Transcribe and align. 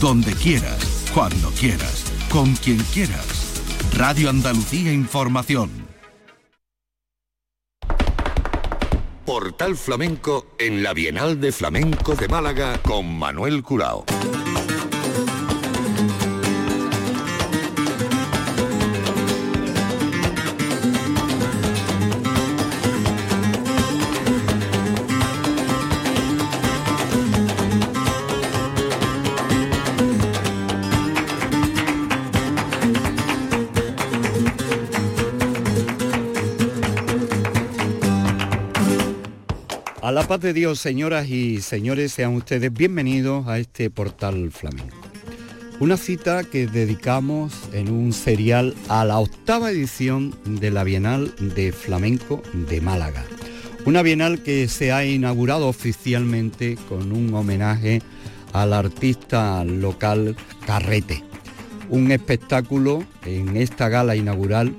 donde 0.00 0.32
quieras, 0.34 1.10
cuando 1.12 1.50
quieras, 1.50 2.04
con 2.30 2.54
quien 2.54 2.78
quieras. 2.92 3.60
Radio 3.96 4.30
Andalucía 4.30 4.92
Información. 4.92 5.70
Portal 9.26 9.76
Flamenco 9.76 10.46
en 10.58 10.82
la 10.82 10.94
Bienal 10.94 11.40
de 11.40 11.52
Flamenco 11.52 12.14
de 12.14 12.28
Málaga 12.28 12.78
con 12.82 13.18
Manuel 13.18 13.62
Curao. 13.62 14.04
A 40.08 40.10
la 40.10 40.26
paz 40.26 40.40
de 40.40 40.54
Dios, 40.54 40.80
señoras 40.80 41.28
y 41.28 41.60
señores, 41.60 42.12
sean 42.12 42.34
ustedes 42.34 42.72
bienvenidos 42.72 43.46
a 43.46 43.58
este 43.58 43.90
portal 43.90 44.50
flamenco. 44.50 44.96
Una 45.80 45.98
cita 45.98 46.44
que 46.44 46.66
dedicamos 46.66 47.52
en 47.74 47.92
un 47.92 48.14
serial 48.14 48.74
a 48.88 49.04
la 49.04 49.18
octava 49.18 49.70
edición 49.70 50.34
de 50.46 50.70
la 50.70 50.82
Bienal 50.82 51.34
de 51.38 51.72
Flamenco 51.72 52.42
de 52.54 52.80
Málaga. 52.80 53.22
Una 53.84 54.00
bienal 54.00 54.42
que 54.42 54.66
se 54.68 54.92
ha 54.92 55.04
inaugurado 55.04 55.68
oficialmente 55.68 56.78
con 56.88 57.12
un 57.12 57.34
homenaje 57.34 58.00
al 58.54 58.72
artista 58.72 59.62
local 59.62 60.36
Carrete. 60.66 61.22
Un 61.90 62.12
espectáculo 62.12 63.04
en 63.26 63.58
esta 63.58 63.90
gala 63.90 64.16
inaugural 64.16 64.74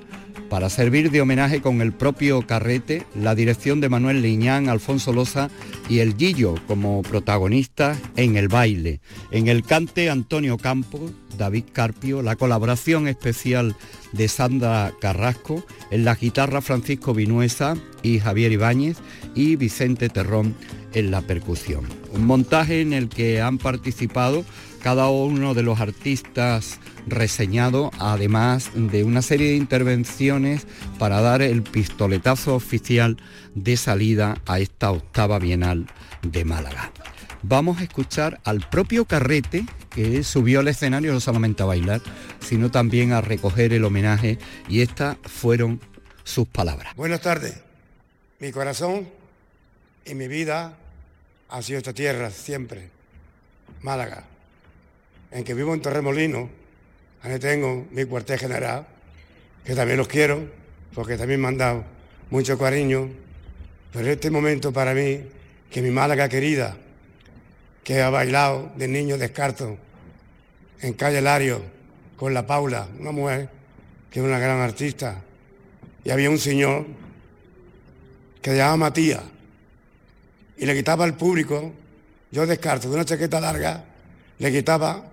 para 0.50 0.68
servir 0.68 1.12
de 1.12 1.20
homenaje 1.20 1.62
con 1.62 1.80
el 1.80 1.92
propio 1.92 2.42
carrete, 2.42 3.06
la 3.14 3.36
dirección 3.36 3.80
de 3.80 3.88
Manuel 3.88 4.20
Liñán, 4.20 4.68
Alfonso 4.68 5.12
Loza 5.12 5.48
y 5.88 6.00
el 6.00 6.16
Gillo 6.16 6.56
como 6.66 7.02
protagonistas 7.02 7.96
en 8.16 8.36
el 8.36 8.48
baile. 8.48 9.00
En 9.30 9.46
el 9.46 9.62
cante 9.62 10.10
Antonio 10.10 10.58
Campos, 10.58 11.12
David 11.38 11.64
Carpio, 11.72 12.20
la 12.20 12.34
colaboración 12.34 13.06
especial 13.06 13.76
de 14.12 14.26
Sandra 14.26 14.92
Carrasco, 15.00 15.64
en 15.92 16.04
la 16.04 16.16
guitarra 16.16 16.60
Francisco 16.60 17.14
Vinuesa 17.14 17.76
y 18.02 18.18
Javier 18.18 18.50
Ibáñez 18.50 18.98
y 19.36 19.54
Vicente 19.54 20.08
Terrón 20.08 20.56
en 20.94 21.12
la 21.12 21.22
percusión. 21.22 21.84
Un 22.12 22.26
montaje 22.26 22.80
en 22.80 22.92
el 22.92 23.08
que 23.08 23.40
han 23.40 23.58
participado 23.58 24.44
cada 24.82 25.08
uno 25.08 25.54
de 25.54 25.62
los 25.62 25.80
artistas 25.80 26.78
reseñado, 27.06 27.90
además 27.98 28.70
de 28.74 29.04
una 29.04 29.22
serie 29.22 29.50
de 29.50 29.56
intervenciones 29.56 30.66
para 30.98 31.20
dar 31.20 31.42
el 31.42 31.62
pistoletazo 31.62 32.54
oficial 32.54 33.16
de 33.54 33.76
salida 33.76 34.38
a 34.46 34.58
esta 34.58 34.90
octava 34.90 35.38
bienal 35.38 35.86
de 36.22 36.44
Málaga. 36.44 36.90
Vamos 37.42 37.80
a 37.80 37.84
escuchar 37.84 38.40
al 38.44 38.60
propio 38.68 39.06
Carrete, 39.06 39.64
que 39.90 40.22
subió 40.24 40.60
al 40.60 40.68
escenario 40.68 41.12
no 41.12 41.20
solamente 41.20 41.62
a 41.62 41.66
bailar, 41.66 42.02
sino 42.40 42.70
también 42.70 43.12
a 43.12 43.22
recoger 43.22 43.72
el 43.72 43.84
homenaje, 43.84 44.38
y 44.68 44.82
estas 44.82 45.16
fueron 45.24 45.80
sus 46.22 46.46
palabras. 46.46 46.94
Buenas 46.96 47.22
tardes. 47.22 47.60
Mi 48.40 48.52
corazón 48.52 49.08
y 50.04 50.14
mi 50.14 50.28
vida 50.28 50.76
ha 51.48 51.62
sido 51.62 51.78
esta 51.78 51.92
tierra 51.92 52.30
siempre, 52.30 52.90
Málaga, 53.82 54.24
en 55.30 55.44
que 55.44 55.54
vivo 55.54 55.74
en 55.74 55.82
Torremolino, 55.82 56.60
Ahí 57.22 57.38
tengo 57.38 57.86
mi 57.90 58.06
cuartel 58.06 58.38
general, 58.38 58.86
que 59.64 59.74
también 59.74 59.98
los 59.98 60.08
quiero, 60.08 60.48
porque 60.94 61.18
también 61.18 61.40
me 61.40 61.48
han 61.48 61.58
dado 61.58 61.84
mucho 62.30 62.58
cariño. 62.58 63.10
Pero 63.92 64.10
este 64.10 64.30
momento 64.30 64.72
para 64.72 64.94
mí, 64.94 65.20
que 65.70 65.82
mi 65.82 65.90
Málaga 65.90 66.30
querida, 66.30 66.76
que 67.84 68.00
ha 68.00 68.08
bailado 68.08 68.72
de 68.76 68.88
niño 68.88 69.18
descarto 69.18 69.76
en 70.80 70.94
calle 70.94 71.20
Lario 71.20 71.60
con 72.16 72.32
la 72.32 72.46
Paula, 72.46 72.88
una 72.98 73.12
mujer 73.12 73.50
que 74.10 74.20
es 74.20 74.24
una 74.24 74.38
gran 74.38 74.60
artista, 74.60 75.20
y 76.02 76.10
había 76.10 76.30
un 76.30 76.38
señor 76.38 76.86
que 78.40 78.50
se 78.50 78.56
llamaba 78.56 78.78
Matías, 78.78 79.22
y 80.56 80.64
le 80.64 80.74
quitaba 80.74 81.04
al 81.04 81.16
público, 81.16 81.72
yo 82.30 82.46
descarto 82.46 82.88
de 82.88 82.94
una 82.94 83.04
chaqueta 83.04 83.40
larga, 83.40 83.84
le 84.38 84.50
quitaba 84.50 85.09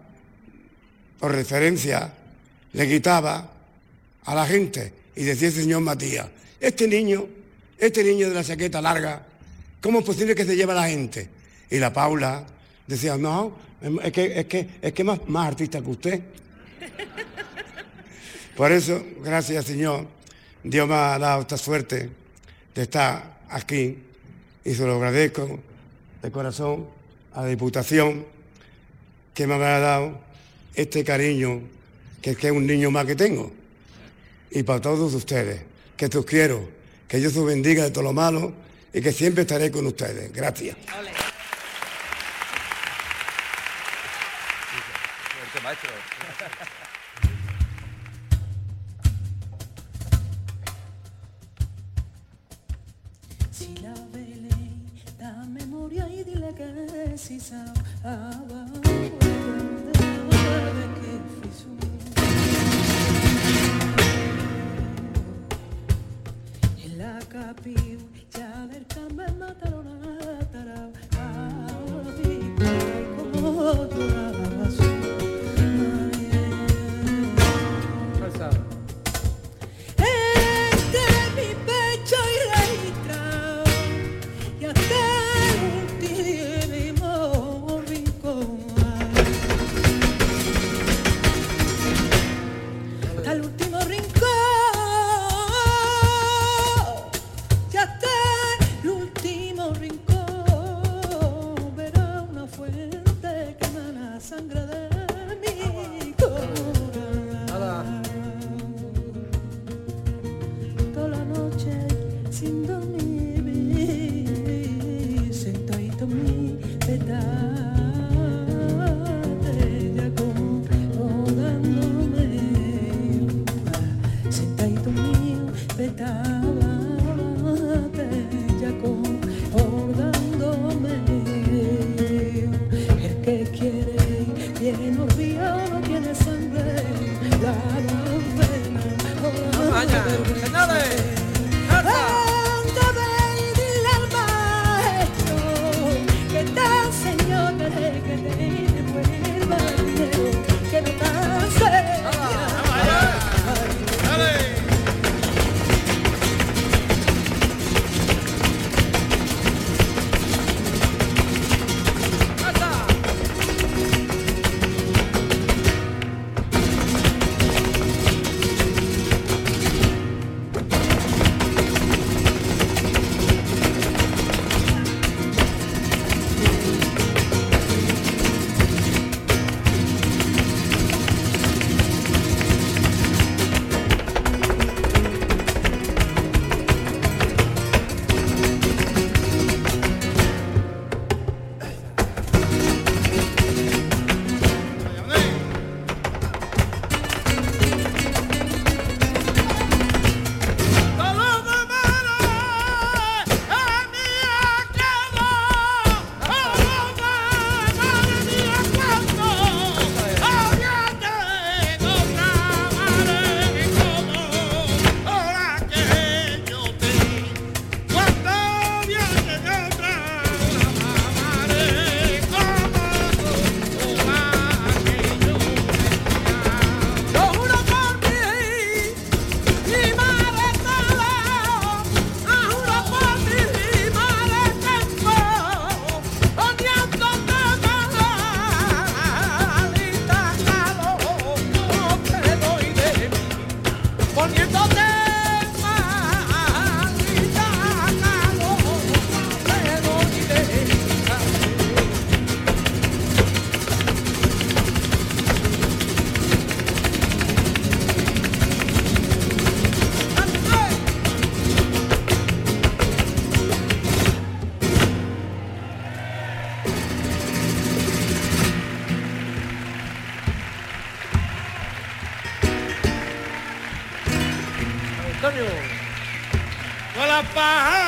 por 1.20 1.32
referencia, 1.32 2.14
le 2.74 2.88
quitaba 2.88 3.52
a 4.26 4.36
la 4.36 4.46
gente 4.46 4.94
y 5.16 5.24
decía 5.24 5.48
el 5.48 5.54
señor 5.54 5.82
Matías, 5.82 6.28
este 6.60 6.88
niño, 6.88 7.26
este 7.78 8.04
niño 8.04 8.30
de 8.30 8.36
la 8.36 8.44
chaqueta 8.44 8.82
larga, 8.82 9.26
¿cómo 9.82 10.00
es 10.00 10.06
posible 10.06 10.36
que 10.36 10.46
se 10.46 10.56
lleve 10.56 10.74
a 10.74 10.76
la 10.76 10.90
gente? 10.90 11.30
Y 11.70 11.80
la 11.80 11.92
Paula 11.92 12.46
decía, 12.86 13.18
no, 13.18 13.58
es 14.04 14.12
que 14.12 14.40
es, 14.40 14.46
que, 14.46 14.70
es 14.82 14.94
que 14.94 15.04
más, 15.04 15.20
más 15.28 15.48
artista 15.48 15.82
que 15.82 15.90
usted. 15.90 16.22
Por 18.56 18.72
eso, 18.72 19.04
gracias 19.24 19.66
Señor, 19.66 20.08
Dios 20.64 20.88
me 20.88 20.96
ha 20.96 21.20
dado 21.20 21.42
esta 21.42 21.58
suerte 21.58 22.10
de 22.74 22.82
estar 22.82 23.38
aquí 23.50 23.98
y 24.66 24.74
se 24.74 24.86
lo 24.86 24.96
agradezco 24.96 25.60
de 26.22 26.32
corazón 26.32 26.88
a 27.34 27.44
la 27.44 27.48
Diputación 27.48 28.26
que 29.34 29.46
me 29.46 29.54
ha 29.54 29.80
dado 29.80 30.20
este 30.78 31.04
cariño 31.04 31.62
que, 32.22 32.32
es 32.32 32.52
un 32.52 32.68
niño 32.68 32.92
más 32.92 33.06
que 33.06 33.16
tengo. 33.16 33.52
Y 34.52 34.64
para 34.64 34.80
todos 34.80 35.14
ustedes, 35.14 35.62
que 35.98 36.06
os 36.06 36.26
quiero, 36.26 36.70
que 37.08 37.18
Dios 37.18 37.36
os 37.36 37.46
bendiga 37.46 37.84
de 37.84 37.92
todo 37.92 38.04
lo 38.04 38.14
malo 38.14 38.54
y 38.94 39.02
que 39.02 39.12
siempre 39.12 39.42
estaré 39.42 39.72
con 39.72 39.88
ustedes. 39.88 40.32
Gracias. 40.32 40.78
Si 53.52 53.76
la 53.82 53.96
da 55.18 55.46
memoria 55.48 56.08
y 56.08 56.24
dile 56.24 56.54
que 56.56 57.18
si 57.18 57.40
capiu, 57.40 58.77
Toda 277.38 277.46
la 277.46 277.87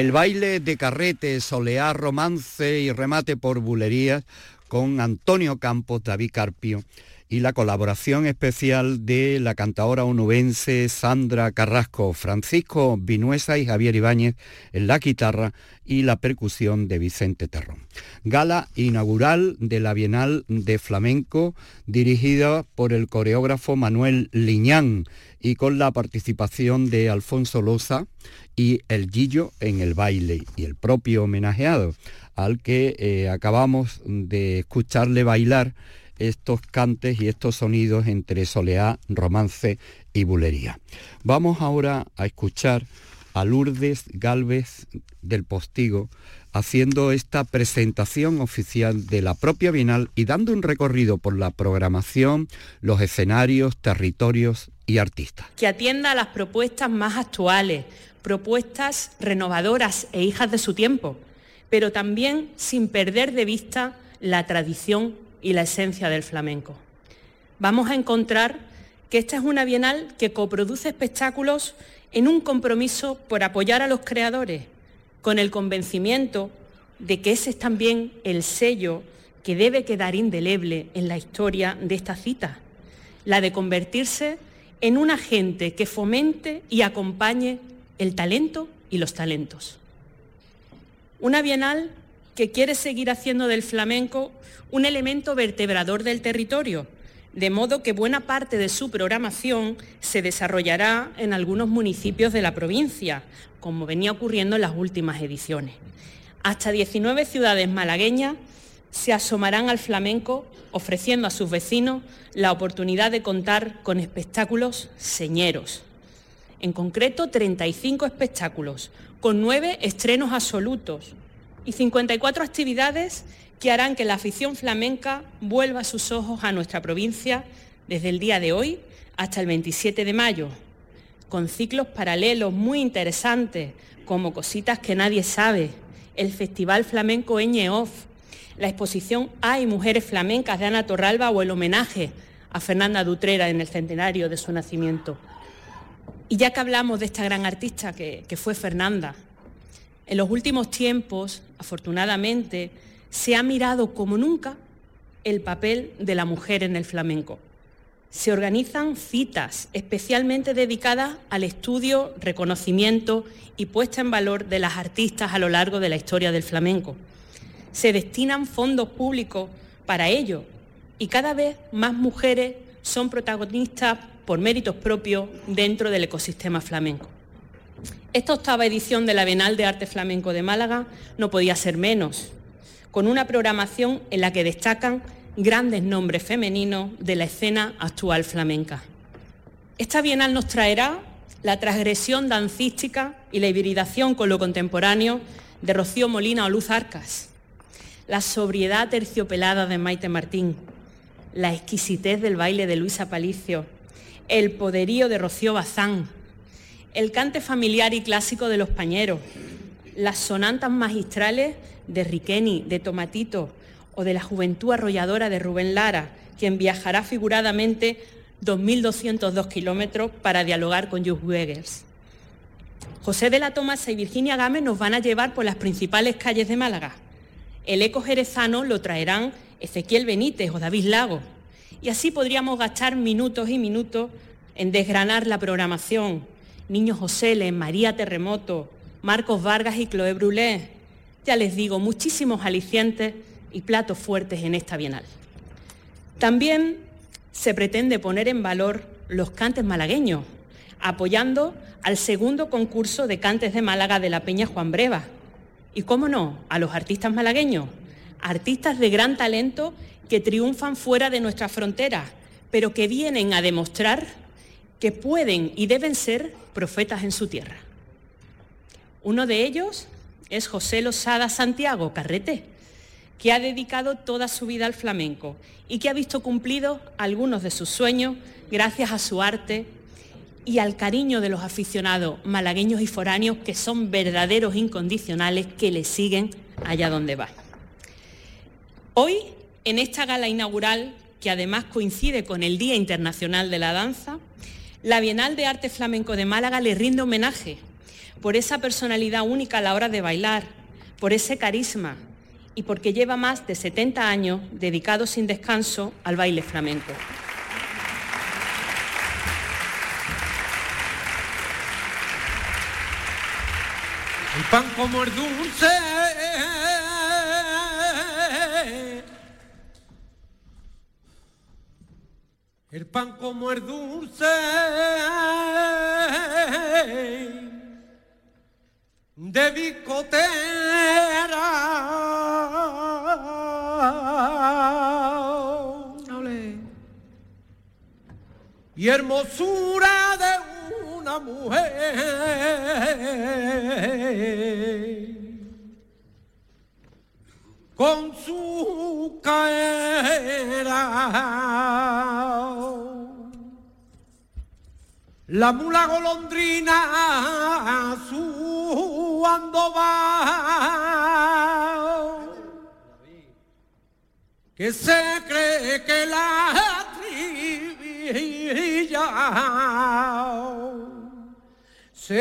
El 0.00 0.12
baile 0.12 0.60
de 0.60 0.78
carrete, 0.78 1.38
soleá, 1.42 1.92
romance 1.92 2.80
y 2.80 2.90
remate 2.90 3.36
por 3.36 3.60
bulerías 3.60 4.24
con 4.66 4.98
Antonio 4.98 5.58
Campos, 5.58 6.02
David 6.02 6.30
Carpio 6.32 6.82
y 7.28 7.40
la 7.40 7.52
colaboración 7.52 8.26
especial 8.26 9.04
de 9.04 9.38
la 9.40 9.54
cantadora 9.54 10.04
onubense 10.04 10.88
Sandra 10.88 11.52
Carrasco, 11.52 12.14
Francisco 12.14 12.96
Vinuesa 12.98 13.58
y 13.58 13.66
Javier 13.66 13.94
Ibáñez 13.94 14.36
en 14.72 14.86
la 14.86 14.98
guitarra 14.98 15.52
y 15.84 16.02
la 16.02 16.16
percusión 16.16 16.88
de 16.88 16.98
Vicente 16.98 17.46
Terrón. 17.46 17.78
Gala 18.24 18.68
inaugural 18.74 19.56
de 19.60 19.80
la 19.80 19.92
Bienal 19.92 20.44
de 20.48 20.78
Flamenco 20.78 21.54
dirigida 21.86 22.64
por 22.74 22.94
el 22.94 23.06
coreógrafo 23.06 23.76
Manuel 23.76 24.30
Liñán 24.32 25.04
y 25.40 25.54
con 25.54 25.78
la 25.78 25.90
participación 25.90 26.90
de 26.90 27.08
Alfonso 27.08 27.62
Loza 27.62 28.06
y 28.56 28.80
el 28.88 29.10
Gillo 29.10 29.52
en 29.60 29.80
el 29.80 29.94
baile 29.94 30.42
y 30.56 30.64
el 30.64 30.74
propio 30.74 31.24
homenajeado 31.24 31.94
al 32.36 32.60
que 32.60 32.94
eh, 32.98 33.28
acabamos 33.28 34.00
de 34.04 34.60
escucharle 34.60 35.24
bailar 35.24 35.74
estos 36.18 36.60
cantes 36.60 37.20
y 37.20 37.28
estos 37.28 37.56
sonidos 37.56 38.06
entre 38.06 38.44
soleá, 38.44 38.98
romance 39.08 39.78
y 40.12 40.24
bulería. 40.24 40.78
Vamos 41.24 41.62
ahora 41.62 42.06
a 42.16 42.26
escuchar 42.26 42.86
a 43.32 43.44
Lourdes 43.44 44.04
Galvez 44.12 44.86
del 45.22 45.44
Postigo 45.44 46.10
haciendo 46.52 47.12
esta 47.12 47.44
presentación 47.44 48.40
oficial 48.40 49.06
de 49.06 49.22
la 49.22 49.34
propia 49.34 49.70
Bienal 49.70 50.10
y 50.14 50.24
dando 50.24 50.52
un 50.52 50.62
recorrido 50.62 51.16
por 51.16 51.38
la 51.38 51.50
programación, 51.50 52.48
los 52.80 53.00
escenarios, 53.00 53.76
territorios 53.76 54.70
Que 55.56 55.66
atienda 55.66 56.10
a 56.10 56.14
las 56.14 56.28
propuestas 56.28 56.90
más 56.90 57.16
actuales, 57.16 57.84
propuestas 58.22 59.12
renovadoras 59.20 60.06
e 60.12 60.22
hijas 60.22 60.50
de 60.50 60.58
su 60.58 60.74
tiempo, 60.74 61.16
pero 61.68 61.92
también 61.92 62.50
sin 62.56 62.88
perder 62.88 63.32
de 63.32 63.44
vista 63.44 63.96
la 64.20 64.46
tradición 64.46 65.14
y 65.42 65.52
la 65.52 65.62
esencia 65.62 66.08
del 66.08 66.22
flamenco. 66.22 66.74
Vamos 67.58 67.90
a 67.90 67.94
encontrar 67.94 68.58
que 69.08 69.18
esta 69.18 69.36
es 69.36 69.42
una 69.42 69.64
bienal 69.64 70.08
que 70.18 70.32
coproduce 70.32 70.88
espectáculos 70.88 71.74
en 72.12 72.28
un 72.28 72.40
compromiso 72.40 73.16
por 73.28 73.42
apoyar 73.42 73.82
a 73.82 73.88
los 73.88 74.00
creadores, 74.00 74.64
con 75.22 75.38
el 75.38 75.50
convencimiento 75.50 76.50
de 76.98 77.20
que 77.20 77.32
ese 77.32 77.50
es 77.50 77.58
también 77.58 78.12
el 78.24 78.42
sello 78.42 79.02
que 79.42 79.56
debe 79.56 79.84
quedar 79.84 80.14
indeleble 80.14 80.88
en 80.94 81.08
la 81.08 81.16
historia 81.16 81.76
de 81.80 81.94
esta 81.94 82.14
cita, 82.14 82.58
la 83.24 83.40
de 83.40 83.52
convertirse 83.52 84.38
en 84.80 84.96
un 84.96 85.10
agente 85.10 85.74
que 85.74 85.86
fomente 85.86 86.62
y 86.70 86.82
acompañe 86.82 87.58
el 87.98 88.14
talento 88.14 88.68
y 88.90 88.98
los 88.98 89.14
talentos. 89.14 89.78
Una 91.20 91.42
bienal 91.42 91.90
que 92.34 92.50
quiere 92.50 92.74
seguir 92.74 93.10
haciendo 93.10 93.46
del 93.46 93.62
flamenco 93.62 94.32
un 94.70 94.84
elemento 94.84 95.34
vertebrador 95.34 96.02
del 96.02 96.22
territorio, 96.22 96.86
de 97.32 97.50
modo 97.50 97.82
que 97.82 97.92
buena 97.92 98.20
parte 98.20 98.56
de 98.56 98.68
su 98.68 98.90
programación 98.90 99.76
se 100.00 100.22
desarrollará 100.22 101.10
en 101.18 101.32
algunos 101.32 101.68
municipios 101.68 102.32
de 102.32 102.42
la 102.42 102.54
provincia, 102.54 103.22
como 103.60 103.86
venía 103.86 104.12
ocurriendo 104.12 104.56
en 104.56 104.62
las 104.62 104.74
últimas 104.74 105.20
ediciones. 105.22 105.74
Hasta 106.42 106.72
19 106.72 107.26
ciudades 107.26 107.68
malagueñas 107.68 108.36
se 108.90 109.12
asomarán 109.12 109.68
al 109.68 109.78
flamenco 109.78 110.46
ofreciendo 110.72 111.26
a 111.26 111.30
sus 111.30 111.50
vecinos 111.50 112.02
la 112.34 112.52
oportunidad 112.52 113.10
de 113.10 113.22
contar 113.22 113.82
con 113.82 113.98
espectáculos 113.98 114.88
señeros. 114.96 115.82
En 116.60 116.72
concreto, 116.72 117.28
35 117.28 118.06
espectáculos, 118.06 118.90
con 119.20 119.40
nueve 119.40 119.78
estrenos 119.80 120.32
absolutos, 120.32 121.14
y 121.64 121.72
54 121.72 122.42
actividades 122.42 123.24
que 123.58 123.70
harán 123.70 123.94
que 123.94 124.04
la 124.04 124.14
afición 124.14 124.56
flamenca 124.56 125.22
vuelva 125.40 125.84
sus 125.84 126.10
ojos 126.12 126.42
a 126.42 126.52
nuestra 126.52 126.80
provincia 126.80 127.44
desde 127.86 128.08
el 128.08 128.18
día 128.18 128.40
de 128.40 128.52
hoy 128.52 128.80
hasta 129.16 129.40
el 129.40 129.46
27 129.46 130.04
de 130.04 130.12
mayo, 130.12 130.48
con 131.28 131.48
ciclos 131.48 131.86
paralelos 131.88 132.52
muy 132.52 132.80
interesantes 132.80 133.72
como 134.06 134.32
Cositas 134.32 134.78
que 134.78 134.94
nadie 134.94 135.22
sabe, 135.22 135.70
el 136.16 136.32
Festival 136.32 136.84
Flamenco 136.84 137.38
Eñeoff, 137.38 137.90
la 138.58 138.68
exposición 138.68 139.30
Hay 139.40 139.66
Mujeres 139.66 140.04
Flamencas 140.04 140.58
de 140.58 140.66
Ana 140.66 140.86
Torralba 140.86 141.30
o 141.30 141.42
el 141.42 141.50
homenaje 141.50 142.10
a 142.50 142.60
Fernanda 142.60 143.04
Dutrera 143.04 143.48
en 143.48 143.60
el 143.60 143.68
centenario 143.68 144.28
de 144.28 144.36
su 144.36 144.52
nacimiento. 144.52 145.16
Y 146.28 146.36
ya 146.36 146.50
que 146.50 146.60
hablamos 146.60 147.00
de 147.00 147.06
esta 147.06 147.24
gran 147.24 147.46
artista 147.46 147.92
que, 147.92 148.24
que 148.28 148.36
fue 148.36 148.54
Fernanda, 148.54 149.14
en 150.06 150.16
los 150.16 150.30
últimos 150.30 150.70
tiempos, 150.70 151.42
afortunadamente, 151.58 152.70
se 153.10 153.36
ha 153.36 153.42
mirado 153.42 153.94
como 153.94 154.18
nunca 154.18 154.56
el 155.24 155.40
papel 155.40 155.92
de 155.98 156.14
la 156.14 156.24
mujer 156.24 156.62
en 156.62 156.76
el 156.76 156.84
flamenco. 156.84 157.38
Se 158.10 158.32
organizan 158.32 158.96
citas 158.96 159.68
especialmente 159.72 160.52
dedicadas 160.52 161.16
al 161.30 161.44
estudio, 161.44 162.12
reconocimiento 162.20 163.24
y 163.56 163.66
puesta 163.66 164.00
en 164.00 164.10
valor 164.10 164.46
de 164.46 164.58
las 164.58 164.76
artistas 164.76 165.32
a 165.32 165.38
lo 165.38 165.48
largo 165.48 165.78
de 165.78 165.88
la 165.88 165.96
historia 165.96 166.32
del 166.32 166.42
flamenco. 166.42 166.96
Se 167.72 167.92
destinan 167.92 168.46
fondos 168.46 168.88
públicos 168.90 169.48
para 169.86 170.08
ello 170.08 170.44
y 170.98 171.08
cada 171.08 171.34
vez 171.34 171.56
más 171.72 171.92
mujeres 171.92 172.56
son 172.82 173.10
protagonistas 173.10 173.98
por 174.24 174.38
méritos 174.38 174.76
propios 174.76 175.28
dentro 175.46 175.90
del 175.90 176.04
ecosistema 176.04 176.60
flamenco. 176.60 177.08
Esta 178.12 178.34
octava 178.34 178.66
edición 178.66 179.06
de 179.06 179.14
la 179.14 179.24
Bienal 179.24 179.56
de 179.56 179.64
Arte 179.64 179.86
Flamenco 179.86 180.32
de 180.32 180.42
Málaga 180.42 180.86
no 181.16 181.30
podía 181.30 181.56
ser 181.56 181.76
menos, 181.76 182.32
con 182.90 183.06
una 183.06 183.26
programación 183.26 184.02
en 184.10 184.20
la 184.20 184.32
que 184.32 184.44
destacan 184.44 185.02
grandes 185.36 185.82
nombres 185.82 186.22
femeninos 186.22 186.90
de 186.98 187.16
la 187.16 187.24
escena 187.24 187.74
actual 187.78 188.24
flamenca. 188.24 188.82
Esta 189.78 190.02
Bienal 190.02 190.34
nos 190.34 190.46
traerá 190.48 190.98
la 191.42 191.58
transgresión 191.58 192.28
dancística 192.28 193.14
y 193.32 193.40
la 193.40 193.48
hibridación 193.48 194.14
con 194.14 194.28
lo 194.28 194.38
contemporáneo 194.38 195.20
de 195.62 195.72
Rocío 195.72 196.08
Molina 196.08 196.44
o 196.44 196.50
Luz 196.50 196.68
Arcas, 196.68 197.29
la 198.10 198.20
sobriedad 198.20 198.88
terciopelada 198.88 199.66
de 199.66 199.78
Maite 199.78 200.08
Martín, 200.08 200.56
la 201.32 201.54
exquisitez 201.54 202.20
del 202.20 202.34
baile 202.34 202.66
de 202.66 202.74
Luisa 202.74 203.08
Palicio, 203.08 203.66
el 204.26 204.50
poderío 204.50 205.08
de 205.08 205.16
Rocío 205.16 205.54
Bazán, 205.54 206.08
el 206.92 207.12
cante 207.12 207.40
familiar 207.40 207.94
y 207.94 208.00
clásico 208.00 208.48
de 208.48 208.56
los 208.56 208.68
pañeros, 208.68 209.20
las 209.94 210.18
sonantas 210.18 210.72
magistrales 210.72 211.54
de 211.86 212.02
Riqueni, 212.02 212.64
de 212.66 212.80
Tomatito 212.80 213.52
o 213.94 214.02
de 214.02 214.14
la 214.14 214.22
juventud 214.22 214.72
arrolladora 214.72 215.28
de 215.28 215.38
Rubén 215.38 215.76
Lara, 215.76 216.10
quien 216.36 216.58
viajará 216.58 217.04
figuradamente 217.04 218.04
2.202 218.44 219.46
kilómetros 219.46 220.10
para 220.20 220.42
dialogar 220.42 220.88
con 220.88 221.04
Jules 221.04 221.22
Wegers. 221.22 221.84
José 223.02 223.30
de 223.30 223.38
la 223.38 223.54
Tomasa 223.54 223.92
y 223.92 223.94
Virginia 223.94 224.34
Gámez 224.34 224.64
nos 224.64 224.78
van 224.78 224.94
a 224.94 224.98
llevar 224.98 225.32
por 225.32 225.44
las 225.44 225.54
principales 225.54 226.16
calles 226.16 226.48
de 226.48 226.56
Málaga. 226.56 226.96
El 227.66 227.82
eco 227.82 228.00
jerezano 228.00 228.64
lo 228.64 228.80
traerán 228.80 229.32
Ezequiel 229.60 230.06
Benítez 230.06 230.50
o 230.50 230.58
David 230.58 230.86
Lago. 230.86 231.20
Y 231.82 231.88
así 231.88 232.10
podríamos 232.10 232.58
gastar 232.58 232.96
minutos 232.96 233.48
y 233.48 233.58
minutos 233.58 234.10
en 234.54 234.72
desgranar 234.72 235.26
la 235.26 235.38
programación, 235.38 236.24
Niño 236.68 236.94
José, 236.94 237.50
María 237.52 237.96
Terremoto, 237.96 238.70
Marcos 239.02 239.42
Vargas 239.42 239.76
y 239.76 239.86
Chloé 239.86 240.12
Brulé. 240.12 240.68
Ya 241.24 241.36
les 241.36 241.56
digo, 241.56 241.78
muchísimos 241.78 242.44
alicientes 242.44 243.14
y 243.52 243.62
platos 243.62 243.98
fuertes 243.98 244.42
en 244.42 244.54
esta 244.54 244.76
Bienal. 244.76 245.04
También 246.18 246.76
se 247.32 247.54
pretende 247.54 247.98
poner 247.98 248.28
en 248.28 248.42
valor 248.42 248.82
los 249.08 249.30
cantes 249.30 249.64
malagueños, 249.64 250.24
apoyando 250.80 251.54
al 251.82 251.96
segundo 251.96 252.50
concurso 252.50 253.06
de 253.06 253.18
cantes 253.18 253.54
de 253.54 253.62
Málaga 253.62 254.00
de 254.00 254.10
la 254.10 254.20
Peña 254.20 254.46
Juan 254.46 254.70
Breva. 254.70 255.04
Y 255.74 255.82
cómo 255.82 256.08
no, 256.08 256.38
a 256.48 256.58
los 256.58 256.74
artistas 256.74 257.12
malagueños, 257.12 257.68
artistas 258.20 258.78
de 258.78 258.90
gran 258.90 259.16
talento 259.16 259.72
que 260.08 260.20
triunfan 260.20 260.76
fuera 260.76 261.10
de 261.10 261.20
nuestras 261.20 261.52
fronteras, 261.52 262.10
pero 262.50 262.74
que 262.74 262.88
vienen 262.88 263.32
a 263.32 263.42
demostrar 263.42 264.06
que 264.80 264.92
pueden 264.92 265.52
y 265.54 265.66
deben 265.66 265.94
ser 265.94 266.34
profetas 266.52 267.04
en 267.04 267.12
su 267.12 267.28
tierra. 267.28 267.58
Uno 269.02 269.26
de 269.26 269.44
ellos 269.44 269.86
es 270.28 270.48
José 270.48 270.82
Losada 270.82 271.28
Santiago 271.28 271.94
Carrete, 271.94 272.44
que 273.18 273.32
ha 273.32 273.38
dedicado 273.38 273.96
toda 273.96 274.28
su 274.28 274.46
vida 274.46 274.66
al 274.66 274.74
flamenco 274.74 275.36
y 275.68 275.78
que 275.78 275.88
ha 275.88 275.92
visto 275.92 276.20
cumplidos 276.20 276.80
algunos 276.98 277.42
de 277.42 277.50
sus 277.50 277.68
sueños 277.68 278.16
gracias 278.50 278.90
a 278.92 278.98
su 278.98 279.22
arte 279.22 279.66
y 280.44 280.58
al 280.58 280.76
cariño 280.76 281.20
de 281.20 281.28
los 281.28 281.42
aficionados 281.42 282.18
malagueños 282.24 282.80
y 282.80 282.86
foráneos 282.86 283.38
que 283.44 283.54
son 283.54 283.90
verdaderos 283.90 284.56
incondicionales 284.56 285.46
que 285.46 285.70
le 285.70 285.84
siguen 285.84 286.30
allá 286.64 286.90
donde 286.90 287.16
va. 287.16 287.28
Hoy, 288.94 289.16
en 289.64 289.78
esta 289.78 290.06
gala 290.06 290.28
inaugural, 290.28 290.94
que 291.20 291.30
además 291.30 291.64
coincide 291.64 292.24
con 292.24 292.42
el 292.42 292.58
Día 292.58 292.74
Internacional 292.74 293.50
de 293.50 293.58
la 293.58 293.72
Danza, 293.72 294.18
la 294.82 295.00
Bienal 295.00 295.36
de 295.36 295.46
Arte 295.46 295.68
Flamenco 295.68 296.16
de 296.16 296.24
Málaga 296.24 296.60
le 296.60 296.74
rinde 296.74 297.02
homenaje 297.02 297.58
por 298.22 298.36
esa 298.36 298.58
personalidad 298.58 299.22
única 299.22 299.58
a 299.58 299.60
la 299.60 299.74
hora 299.74 299.88
de 299.88 300.00
bailar, 300.00 300.44
por 300.98 301.12
ese 301.12 301.38
carisma 301.38 301.96
y 302.54 302.62
porque 302.62 302.92
lleva 302.92 303.16
más 303.16 303.46
de 303.46 303.54
70 303.54 304.08
años 304.08 304.40
dedicado 304.52 305.06
sin 305.06 305.26
descanso 305.26 305.92
al 306.04 306.16
baile 306.16 306.42
flamenco. 306.42 306.92
El 314.36 314.44
pan 314.44 314.64
como 314.76 315.02
el 315.02 315.14
dulce. 315.14 315.66
El 322.70 322.86
pan 322.86 323.16
como 323.16 323.50
el 323.50 323.66
dulce 323.66 324.26
de 329.16 329.50
bicotera. 329.50 330.20
Y 338.76 338.88
hermosura 338.88 340.16
de 340.16 340.39
buena 341.10 341.18
mujer 341.18 341.74
con 347.74 348.14
su 348.14 349.18
caera. 349.22 350.90
La 355.28 355.52
mula 355.52 355.86
golondrina 355.86 357.96
su 358.08 359.22
va, 359.76 361.10
que 364.56 364.72
se 364.72 365.22
cree 365.26 365.84
que 365.84 366.06
la 366.06 366.86
trivilla 367.00 367.80
se 372.00 372.16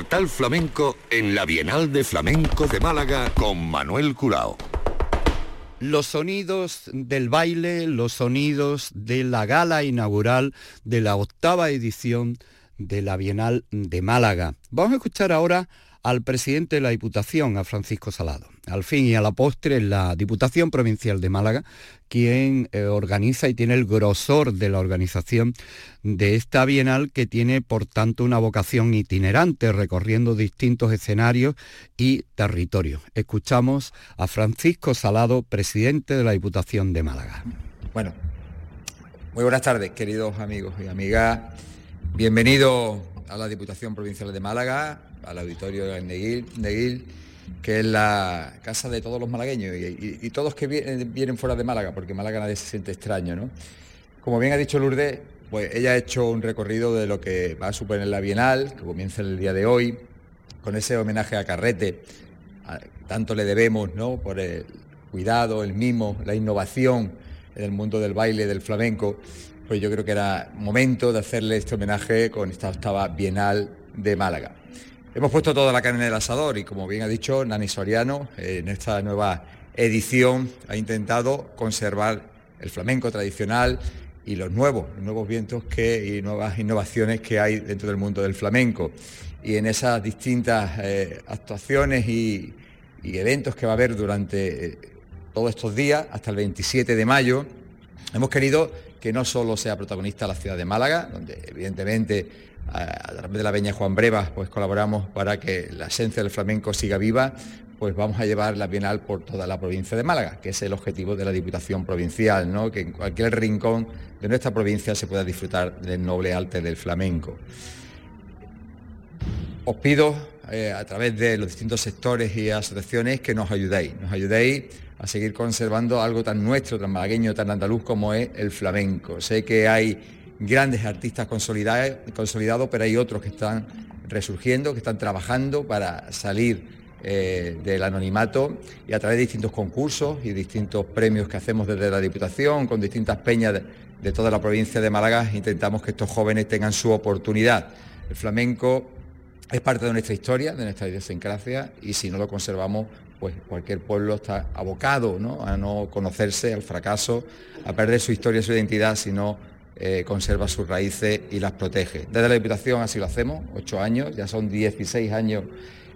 Portal 0.09 0.27
Flamenco 0.27 0.97
en 1.11 1.35
la 1.35 1.45
Bienal 1.45 1.93
de 1.93 2.03
Flamenco 2.03 2.65
de 2.65 2.79
Málaga 2.79 3.31
con 3.35 3.69
Manuel 3.69 4.15
Curao. 4.15 4.57
Los 5.79 6.07
sonidos 6.07 6.89
del 6.91 7.29
baile, 7.29 7.85
los 7.85 8.13
sonidos 8.13 8.89
de 8.95 9.23
la 9.23 9.45
gala 9.45 9.83
inaugural 9.83 10.55
de 10.83 11.01
la 11.01 11.15
octava 11.15 11.69
edición 11.69 12.39
de 12.79 13.03
la 13.03 13.17
Bienal 13.17 13.65
de 13.69 14.01
Málaga. 14.01 14.55
Vamos 14.71 14.93
a 14.93 14.95
escuchar 14.95 15.31
ahora 15.31 15.69
al 16.01 16.23
presidente 16.23 16.77
de 16.77 16.81
la 16.81 16.89
Diputación, 16.89 17.57
a 17.57 17.63
Francisco 17.63 18.11
Salado. 18.11 18.47
Al 18.69 18.83
fin 18.83 19.05
y 19.05 19.15
a 19.15 19.21
la 19.21 19.31
postre, 19.31 19.81
la 19.81 20.15
Diputación 20.15 20.71
Provincial 20.71 21.21
de 21.21 21.29
Málaga, 21.29 21.63
quien 22.07 22.69
eh, 22.71 22.83
organiza 22.83 23.47
y 23.47 23.53
tiene 23.53 23.73
el 23.73 23.85
grosor 23.85 24.53
de 24.53 24.69
la 24.69 24.79
organización 24.79 25.53
de 26.03 26.35
esta 26.35 26.65
Bienal, 26.65 27.11
que 27.11 27.25
tiene, 27.25 27.61
por 27.61 27.85
tanto, 27.85 28.23
una 28.23 28.37
vocación 28.37 28.93
itinerante, 28.93 29.71
recorriendo 29.71 30.35
distintos 30.35 30.91
escenarios 30.91 31.55
y 31.97 32.23
territorios. 32.35 33.01
Escuchamos 33.15 33.93
a 34.17 34.27
Francisco 34.27 34.93
Salado, 34.93 35.43
presidente 35.43 36.15
de 36.15 36.23
la 36.23 36.31
Diputación 36.31 36.93
de 36.93 37.03
Málaga. 37.03 37.43
Bueno, 37.93 38.13
muy 39.33 39.43
buenas 39.43 39.61
tardes, 39.61 39.91
queridos 39.91 40.39
amigos 40.39 40.73
y 40.83 40.87
amigas. 40.87 41.39
Bienvenidos 42.15 42.99
a 43.29 43.37
la 43.37 43.47
Diputación 43.47 43.95
Provincial 43.95 44.33
de 44.33 44.39
Málaga, 44.39 45.01
al 45.23 45.37
auditorio 45.37 45.85
de 45.85 46.01
Neguil, 46.01 46.45
Neguil, 46.57 47.05
que 47.61 47.79
es 47.79 47.85
la 47.85 48.53
casa 48.63 48.89
de 48.89 49.01
todos 49.01 49.19
los 49.19 49.29
malagueños 49.29 49.75
y, 49.75 50.29
todos 50.29 50.55
que 50.55 50.67
vienen, 50.67 51.13
vienen 51.13 51.37
fuera 51.37 51.55
de 51.55 51.63
Málaga, 51.63 51.93
porque 51.93 52.13
Málaga 52.13 52.39
nadie 52.39 52.55
se 52.55 52.65
siente 52.65 52.91
extraño, 52.91 53.35
¿no? 53.35 53.49
Como 54.23 54.39
bien 54.39 54.53
ha 54.53 54.57
dicho 54.57 54.79
Lourdes, 54.79 55.19
pues 55.49 55.73
ella 55.73 55.91
ha 55.91 55.97
hecho 55.97 56.29
un 56.29 56.41
recorrido 56.41 56.93
de 56.93 57.07
lo 57.07 57.19
que 57.19 57.55
va 57.55 57.69
a 57.69 57.73
suponer 57.73 58.07
la 58.07 58.19
Bienal, 58.19 58.73
que 58.75 58.83
comienza 58.83 59.21
el 59.21 59.39
día 59.39 59.53
de 59.53 59.65
hoy, 59.65 59.97
con 60.63 60.75
ese 60.75 60.97
homenaje 60.97 61.35
a 61.35 61.45
Carrete. 61.45 62.01
Tanto 63.07 63.33
le 63.33 63.45
debemos, 63.45 63.95
¿no? 63.95 64.17
Por 64.17 64.39
el 64.39 64.65
cuidado, 65.11 65.63
el 65.63 65.73
mimo, 65.73 66.15
la 66.25 66.35
innovación 66.35 67.11
en 67.55 67.63
el 67.63 67.71
mundo 67.71 67.99
del 67.99 68.13
baile, 68.13 68.45
del 68.45 68.61
flamenco. 68.61 69.17
Pues 69.67 69.81
yo 69.81 69.89
creo 69.89 70.05
que 70.05 70.11
era 70.11 70.51
momento 70.55 71.11
de 71.11 71.19
hacerle 71.19 71.57
este 71.57 71.75
homenaje 71.75 72.29
con 72.29 72.51
esta 72.51 72.69
octava 72.69 73.07
Bienal 73.07 73.69
de 73.95 74.15
Málaga. 74.15 74.58
Hemos 75.15 75.31
puesto 75.31 75.55
toda 75.55 75.73
la 75.73 75.81
carne 75.81 76.01
en 76.01 76.09
el 76.09 76.13
asador 76.13 76.59
y 76.59 76.63
como 76.63 76.87
bien 76.87 77.01
ha 77.01 77.07
dicho 77.07 77.43
Nani 77.43 77.67
Soriano, 77.67 78.29
en 78.37 78.67
esta 78.67 79.01
nueva 79.01 79.43
edición 79.75 80.51
ha 80.67 80.75
intentado 80.75 81.49
conservar 81.55 82.21
el 82.59 82.69
flamenco 82.69 83.11
tradicional 83.11 83.79
y 84.27 84.35
los 84.35 84.51
nuevos, 84.51 84.85
los 84.95 85.03
nuevos 85.03 85.27
vientos 85.27 85.63
que, 85.63 86.05
y 86.05 86.21
nuevas 86.21 86.59
innovaciones 86.59 87.21
que 87.21 87.39
hay 87.39 87.59
dentro 87.59 87.87
del 87.87 87.97
mundo 87.97 88.21
del 88.21 88.35
flamenco. 88.35 88.91
Y 89.43 89.55
en 89.55 89.65
esas 89.65 90.03
distintas 90.03 90.77
eh, 90.77 91.23
actuaciones 91.25 92.07
y, 92.07 92.53
y 93.01 93.17
eventos 93.17 93.55
que 93.55 93.65
va 93.65 93.71
a 93.71 93.75
haber 93.75 93.95
durante 93.95 94.65
eh, 94.65 94.77
todos 95.33 95.49
estos 95.49 95.75
días, 95.75 96.05
hasta 96.11 96.29
el 96.29 96.35
27 96.35 96.95
de 96.95 97.05
mayo, 97.07 97.47
hemos 98.13 98.29
querido 98.29 98.71
que 99.01 99.11
no 99.11 99.25
solo 99.25 99.57
sea 99.57 99.75
protagonista 99.75 100.27
la 100.27 100.35
ciudad 100.35 100.55
de 100.55 100.65
Málaga, 100.65 101.09
donde 101.11 101.39
evidentemente 101.47 102.48
a, 102.71 103.13
través 103.13 103.37
de 103.37 103.43
la 103.43 103.51
Peña 103.51 103.73
Juan 103.73 103.95
Brevas 103.95 104.29
pues 104.29 104.49
colaboramos 104.49 105.07
para 105.09 105.39
que 105.39 105.69
la 105.71 105.87
esencia 105.87 106.23
del 106.23 106.31
flamenco 106.31 106.73
siga 106.73 106.97
viva, 106.97 107.33
pues 107.77 107.95
vamos 107.95 108.19
a 108.19 108.25
llevar 108.25 108.57
la 108.57 108.67
Bienal 108.67 108.99
por 109.01 109.23
toda 109.23 109.47
la 109.47 109.59
provincia 109.59 109.95
de 109.95 110.03
Málaga, 110.03 110.39
que 110.41 110.49
es 110.49 110.61
el 110.61 110.73
objetivo 110.73 111.15
de 111.15 111.25
la 111.25 111.31
Diputación 111.31 111.85
Provincial, 111.85 112.51
¿no? 112.51 112.71
que 112.71 112.81
en 112.81 112.91
cualquier 112.91 113.39
rincón 113.39 113.87
de 114.21 114.27
nuestra 114.27 114.51
provincia 114.51 114.93
se 114.95 115.07
pueda 115.07 115.23
disfrutar 115.23 115.79
del 115.79 116.05
noble 116.05 116.33
arte 116.33 116.61
del 116.61 116.75
flamenco. 116.75 117.37
Os 119.65 119.75
pido 119.77 120.15
eh, 120.51 120.73
a 120.73 120.83
través 120.85 121.17
de 121.17 121.37
los 121.37 121.47
distintos 121.47 121.79
sectores 121.79 122.35
y 122.35 122.49
asociaciones 122.49 123.21
que 123.21 123.33
nos 123.33 123.49
ayudéis, 123.51 123.93
nos 124.01 124.11
ayudéis 124.11 124.65
a 124.97 125.07
seguir 125.07 125.33
conservando 125.33 126.01
algo 126.01 126.23
tan 126.23 126.43
nuestro, 126.43 126.77
tan 126.77 126.91
malagueño, 126.91 127.33
tan 127.33 127.49
andaluz 127.49 127.83
como 127.83 128.13
es 128.13 128.29
el 128.35 128.51
flamenco. 128.51 129.21
Sé 129.21 129.45
que 129.45 129.67
hay 129.67 130.18
grandes 130.39 130.85
artistas 130.85 131.27
consolidados, 131.27 132.69
pero 132.71 132.83
hay 132.83 132.95
otros 132.95 133.21
que 133.21 133.29
están 133.29 133.65
resurgiendo, 134.07 134.73
que 134.73 134.79
están 134.79 134.97
trabajando 134.97 135.63
para 135.65 136.11
salir 136.11 136.79
eh, 137.03 137.57
del 137.63 137.83
anonimato 137.83 138.57
y 138.87 138.93
a 138.93 138.99
través 138.99 139.17
de 139.17 139.21
distintos 139.21 139.51
concursos 139.51 140.17
y 140.23 140.33
distintos 140.33 140.85
premios 140.85 141.27
que 141.27 141.37
hacemos 141.37 141.67
desde 141.67 141.89
la 141.89 142.01
Diputación, 142.01 142.67
con 142.67 142.81
distintas 142.81 143.17
peñas 143.17 143.61
de, 144.01 144.11
toda 144.11 144.31
la 144.31 144.41
provincia 144.41 144.81
de 144.81 144.89
Málaga, 144.89 145.29
intentamos 145.33 145.81
que 145.81 145.91
estos 145.91 146.09
jóvenes 146.09 146.47
tengan 146.47 146.73
su 146.73 146.91
oportunidad. 146.91 147.67
El 148.09 148.15
flamenco 148.15 148.89
es 149.51 149.61
parte 149.61 149.85
de 149.85 149.91
nuestra 149.91 150.13
historia, 150.13 150.53
de 150.53 150.63
nuestra 150.63 150.87
idiosincrasia, 150.87 151.71
y 151.81 151.93
si 151.93 152.09
no 152.09 152.17
lo 152.17 152.27
conservamos, 152.27 152.87
pues 153.19 153.33
cualquier 153.47 153.79
pueblo 153.79 154.15
está 154.15 154.47
abocado 154.53 155.17
a 155.45 155.57
no 155.57 155.87
conocerse, 155.91 156.53
al 156.53 156.61
fracaso, 156.61 157.25
a 157.65 157.73
perder 157.73 157.99
su 157.99 158.13
historia, 158.13 158.41
su 158.41 158.53
identidad, 158.53 158.95
si 158.95 159.11
no 159.11 159.37
eh, 159.79 160.03
conserva 160.05 160.47
sus 160.47 160.67
raíces 160.67 161.21
y 161.31 161.39
las 161.39 161.53
protege. 161.53 162.05
Desde 162.11 162.27
la 162.27 162.33
Diputación 162.33 162.81
así 162.81 162.99
lo 162.99 163.05
hacemos, 163.05 163.43
ocho 163.55 163.79
años, 163.79 164.15
ya 164.15 164.27
son 164.27 164.49
16 164.49 165.11
años 165.11 165.45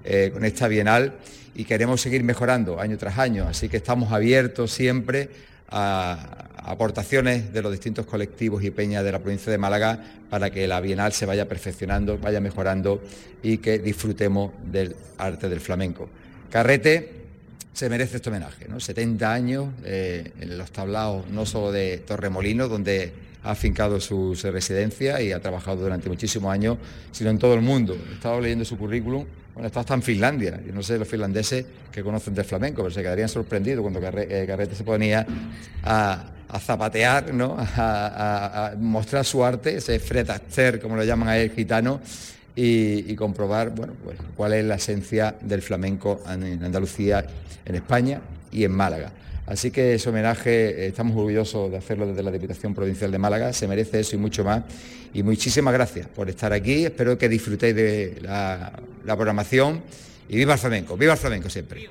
eh, 0.05 0.29
con 0.33 0.45
esta 0.45 0.67
Bienal 0.67 1.15
y 1.53 1.65
queremos 1.65 1.99
seguir 1.99 2.23
mejorando 2.23 2.79
año 2.79 2.97
tras 2.97 3.17
año, 3.17 3.45
así 3.47 3.67
que 3.67 3.77
estamos 3.77 4.11
abiertos 4.11 4.71
siempre 4.71 5.29
a 5.69 6.47
aportaciones 6.55 7.51
de 7.51 7.61
los 7.61 7.71
distintos 7.71 8.05
colectivos 8.05 8.63
y 8.63 8.71
peñas 8.71 9.03
de 9.03 9.11
la 9.11 9.19
provincia 9.19 9.51
de 9.51 9.57
Málaga 9.57 9.99
para 10.29 10.49
que 10.49 10.67
la 10.67 10.79
Bienal 10.79 11.11
se 11.11 11.25
vaya 11.25 11.47
perfeccionando, 11.47 12.17
vaya 12.17 12.39
mejorando 12.39 13.01
y 13.41 13.57
que 13.57 13.79
disfrutemos 13.79 14.53
del 14.71 14.95
arte 15.17 15.49
del 15.49 15.59
flamenco. 15.59 16.09
Carrete 16.49 17.23
se 17.73 17.89
merece 17.89 18.17
este 18.17 18.29
homenaje, 18.29 18.67
¿no? 18.69 18.79
70 18.79 19.33
años 19.33 19.67
eh, 19.83 20.31
en 20.39 20.57
los 20.57 20.71
tablaos 20.71 21.27
no 21.29 21.45
solo 21.45 21.71
de 21.71 21.97
Torremolinos, 21.97 22.69
donde 22.69 23.11
ha 23.43 23.51
afincado 23.51 23.99
su, 23.99 24.37
residencia 24.43 25.21
y 25.21 25.31
ha 25.31 25.39
trabajado 25.39 25.81
durante 25.81 26.09
muchísimos 26.09 26.51
años, 26.51 26.77
sino 27.11 27.29
en 27.29 27.37
todo 27.37 27.53
el 27.53 27.61
mundo. 27.61 27.97
He 28.11 28.13
estado 28.13 28.39
leyendo 28.39 28.65
su 28.65 28.77
currículum, 28.77 29.25
bueno, 29.53 29.67
está 29.67 29.81
hasta 29.81 29.93
en 29.93 30.01
Finlandia. 30.01 30.59
Yo 30.65 30.73
no 30.73 30.81
sé 30.81 30.97
los 30.97 31.07
finlandeses 31.07 31.65
que 31.91 32.01
conocen 32.01 32.33
del 32.33 32.45
flamenco, 32.45 32.81
pero 32.81 32.93
se 32.93 33.01
quedarían 33.01 33.29
sorprendidos 33.29 33.81
cuando 33.81 33.99
Carrete, 33.99 34.43
eh, 34.43 34.75
se 34.75 34.83
ponía 34.83 35.25
a, 35.83 36.29
zapatear, 36.59 37.33
¿no? 37.33 37.57
a, 37.59 38.73
mostrar 38.79 39.25
su 39.25 39.43
arte, 39.43 39.77
ese 39.77 39.99
fretaster, 39.99 40.79
como 40.79 40.95
lo 40.95 41.03
llaman 41.03 41.29
a 41.29 41.37
él, 41.37 41.51
gitano, 41.51 41.99
y, 42.55 43.11
y, 43.11 43.15
comprobar 43.15 43.71
bueno, 43.71 43.93
pues, 44.03 44.17
cuál 44.35 44.53
es 44.53 44.63
la 44.63 44.75
esencia 44.75 45.35
del 45.41 45.63
flamenco 45.63 46.21
en 46.29 46.63
Andalucía, 46.63 47.25
en 47.65 47.75
España 47.75 48.21
y 48.51 48.63
en 48.63 48.71
Málaga. 48.71 49.11
Así 49.45 49.71
que 49.71 49.95
ese 49.95 50.09
homenaje, 50.09 50.85
eh, 50.85 50.87
estamos 50.87 51.15
orgullosos 51.17 51.69
de 51.69 51.77
hacerlo 51.77 52.07
desde 52.07 52.23
la 52.23 52.31
Diputación 52.31 52.73
Provincial 52.73 53.11
de 53.11 53.17
Málaga, 53.17 53.51
se 53.51 53.67
merece 53.67 53.99
eso 53.99 54.15
y 54.15 54.19
mucho 54.19 54.43
más. 54.43 54.63
Y 55.13 55.21
muchísimas 55.21 55.73
gracias 55.73 56.07
por 56.07 56.29
estar 56.29 56.53
aquí, 56.53 56.85
espero 56.85 57.17
que 57.17 57.29
disfrutéis 57.29 57.75
de 57.75 58.17
la, 58.21 58.71
programación 59.05 59.83
y 60.29 60.37
viva 60.37 60.53
el 60.53 60.59
flamenco, 60.59 60.97
viva 60.97 61.13
el 61.13 61.19
flamenco 61.19 61.49
siempre. 61.49 61.89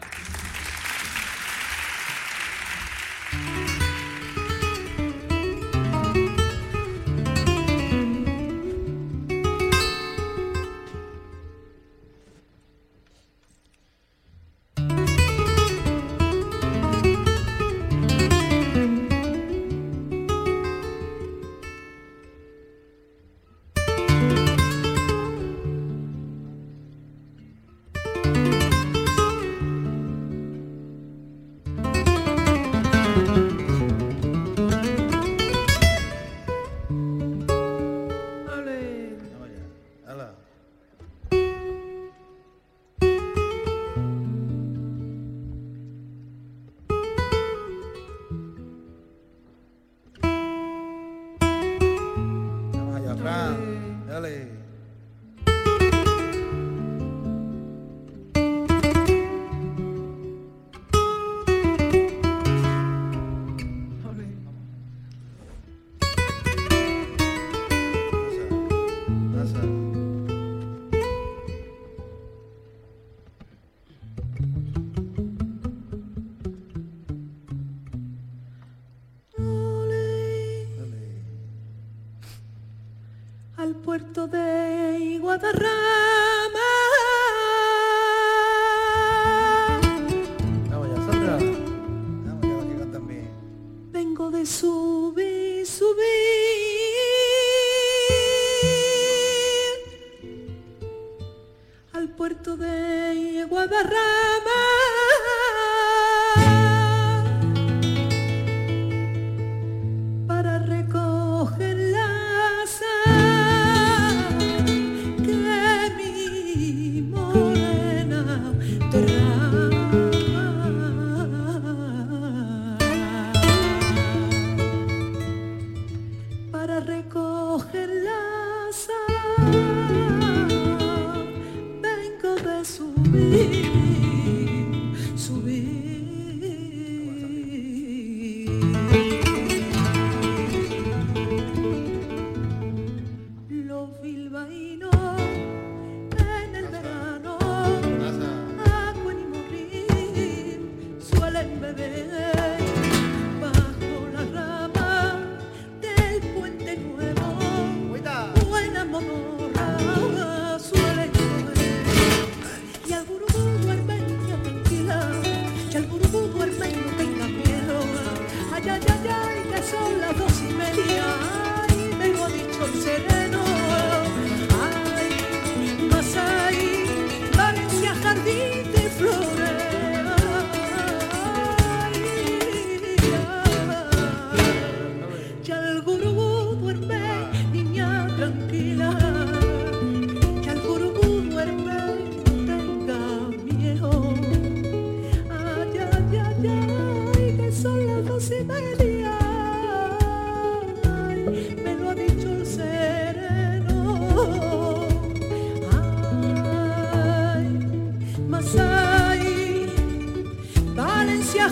De 103.83 104.22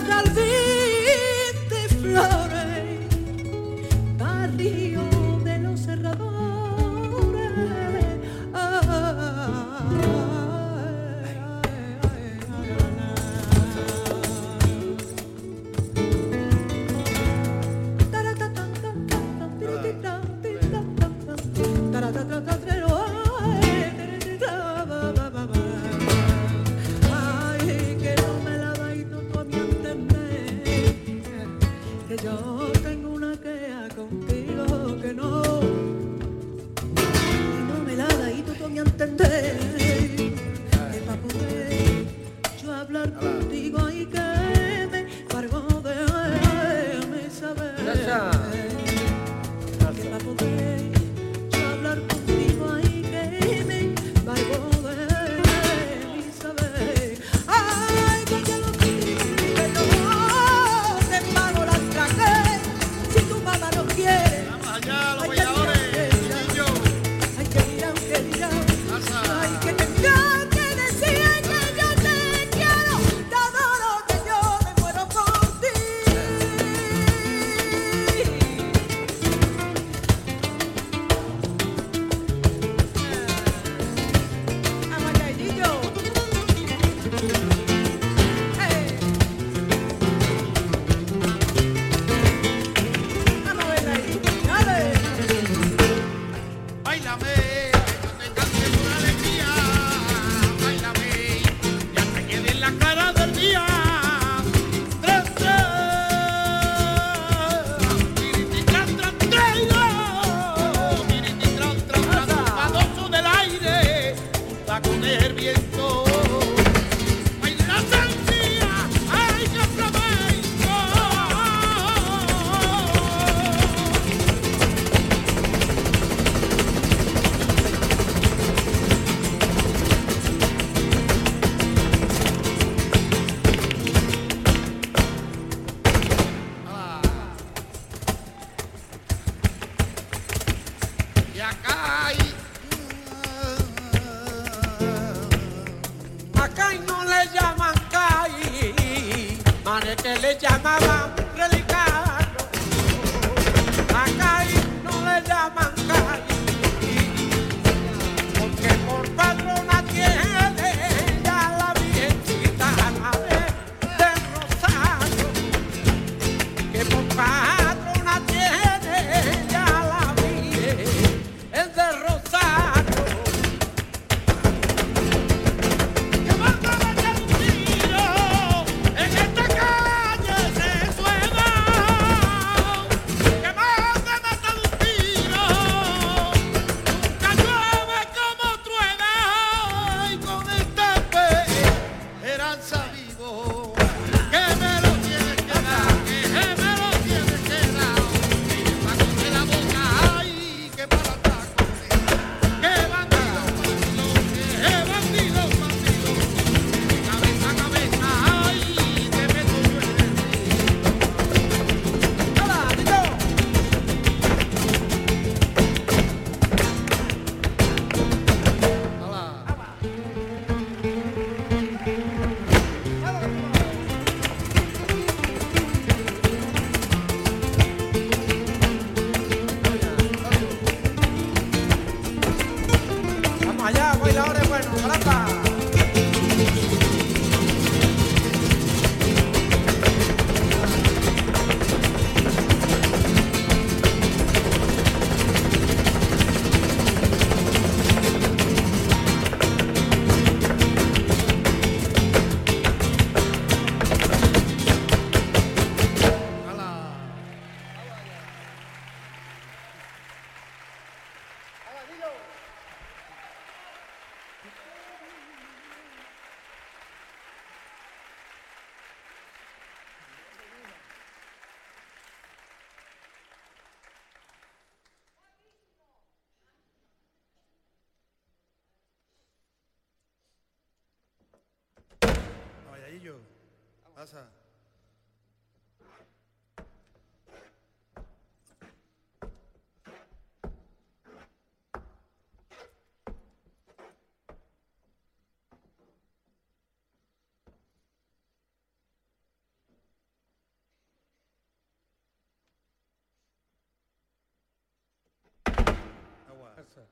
I'll 0.09 0.40
award. 306.31 306.53
Yes, 306.57 306.67
sir. 306.73 306.87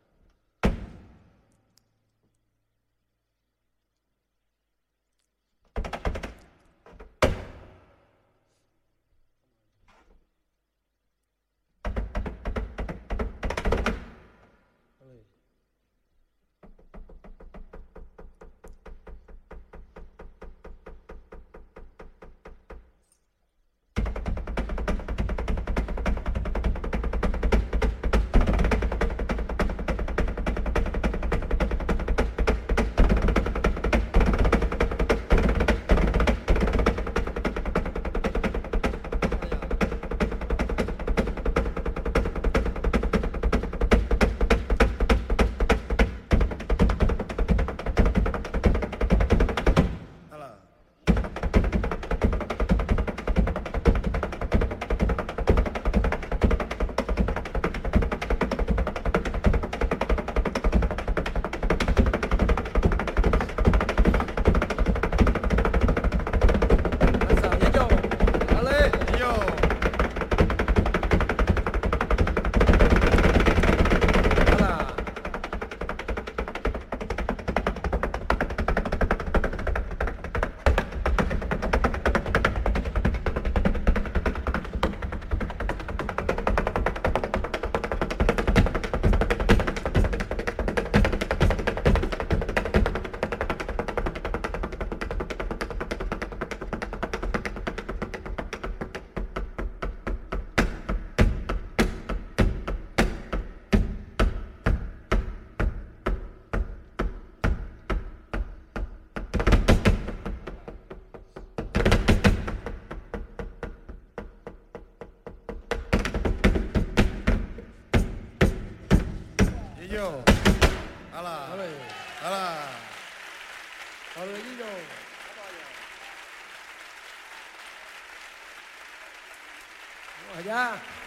Vamos 130.50 130.99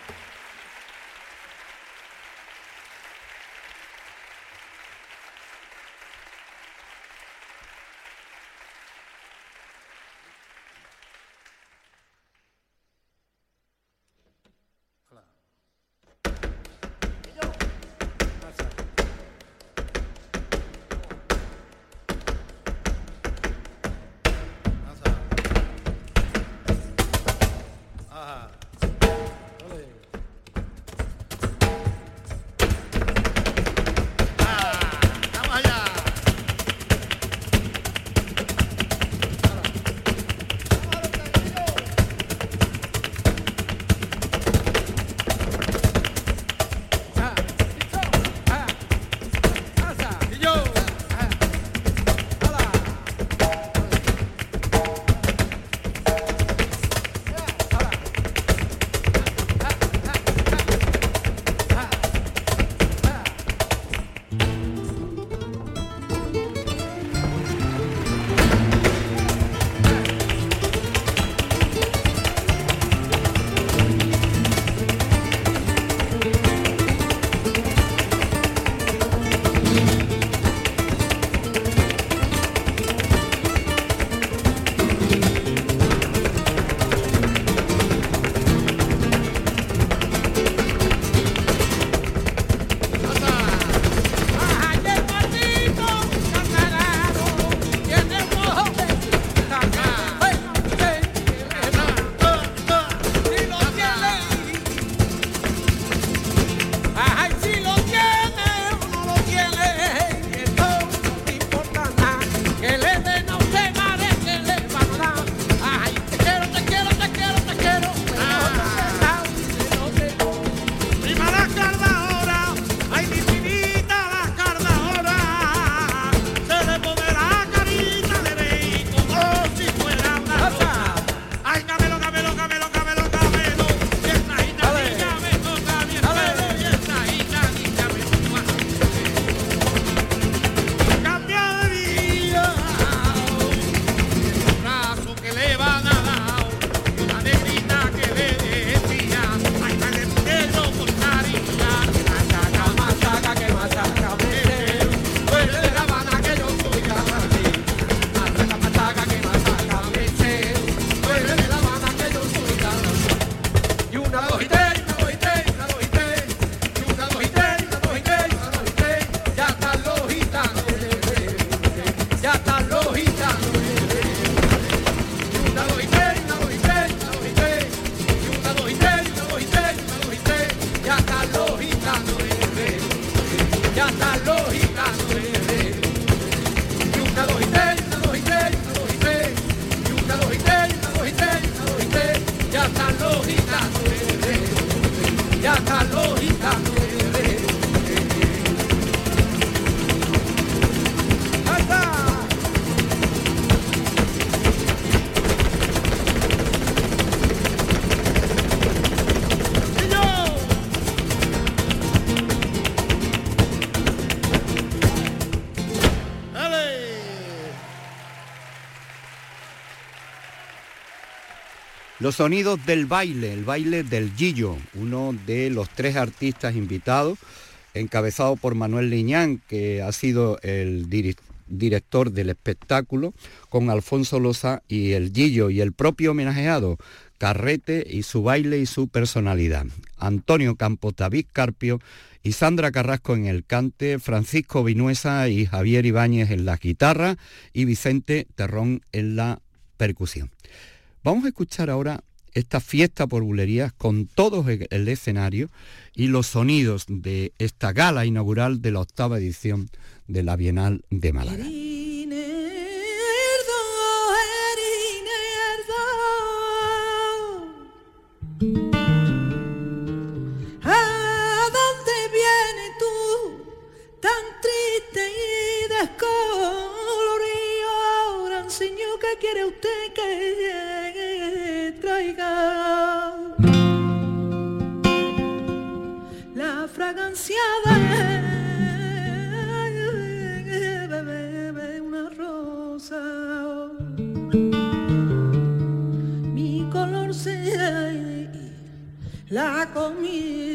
Los 222.12 222.18
sonidos 222.18 222.66
del 222.66 222.84
baile, 222.84 223.32
el 223.32 223.42
baile 223.42 223.84
del 223.84 224.12
Gillo, 224.14 224.58
uno 224.74 225.16
de 225.26 225.48
los 225.48 225.70
tres 225.70 225.96
artistas 225.96 226.54
invitados, 226.54 227.18
encabezado 227.72 228.36
por 228.36 228.54
Manuel 228.54 228.90
Liñán, 228.90 229.40
que 229.48 229.80
ha 229.80 229.90
sido 229.92 230.38
el 230.42 230.90
director 230.90 232.12
del 232.12 232.28
espectáculo, 232.28 233.14
con 233.48 233.70
Alfonso 233.70 234.20
Loza 234.20 234.62
y 234.68 234.92
el 234.92 235.10
Gillo 235.10 235.48
y 235.48 235.62
el 235.62 235.72
propio 235.72 236.10
homenajeado, 236.10 236.76
Carrete 237.16 237.86
y 237.88 238.02
su 238.02 238.22
baile 238.22 238.58
y 238.58 238.66
su 238.66 238.88
personalidad. 238.88 239.64
Antonio 239.96 240.56
Campos, 240.56 240.94
David 240.94 241.24
Carpio 241.32 241.80
y 242.22 242.32
Sandra 242.32 242.72
Carrasco 242.72 243.14
en 243.14 243.24
el 243.24 243.42
cante, 243.42 243.98
Francisco 243.98 244.62
Vinuesa 244.62 245.30
y 245.30 245.46
Javier 245.46 245.86
Ibáñez 245.86 246.30
en 246.30 246.44
la 246.44 246.58
guitarra 246.58 247.16
y 247.54 247.64
Vicente 247.64 248.26
Terrón 248.34 248.82
en 248.92 249.16
la 249.16 249.40
percusión. 249.78 250.30
Vamos 251.04 251.24
a 251.24 251.28
escuchar 251.28 251.68
ahora 251.68 252.04
esta 252.32 252.60
fiesta 252.60 253.06
por 253.06 253.22
bulerías 253.22 253.72
con 253.72 254.06
todo 254.06 254.44
el 254.48 254.88
escenario 254.88 255.50
y 255.94 256.06
los 256.06 256.28
sonidos 256.28 256.84
de 256.88 257.32
esta 257.38 257.72
gala 257.72 258.06
inaugural 258.06 258.62
de 258.62 258.70
la 258.70 258.80
octava 258.80 259.18
edición 259.18 259.68
de 260.06 260.22
la 260.22 260.36
Bienal 260.36 260.84
de 260.90 261.12
Málaga. 261.12 261.44
Señor, 278.52 278.98
¿qué 279.00 279.16
quiere 279.18 279.46
usted 279.46 279.92
que 279.94 281.74
traiga? 281.80 283.16
La 286.34 286.68
fragancia 286.68 287.40
de 290.44 291.80
una 291.80 292.10
rosa. 292.10 293.02
Mi 296.34 296.68
color 296.70 297.14
se 297.14 298.28
la 299.30 299.70
comió. 299.72 300.51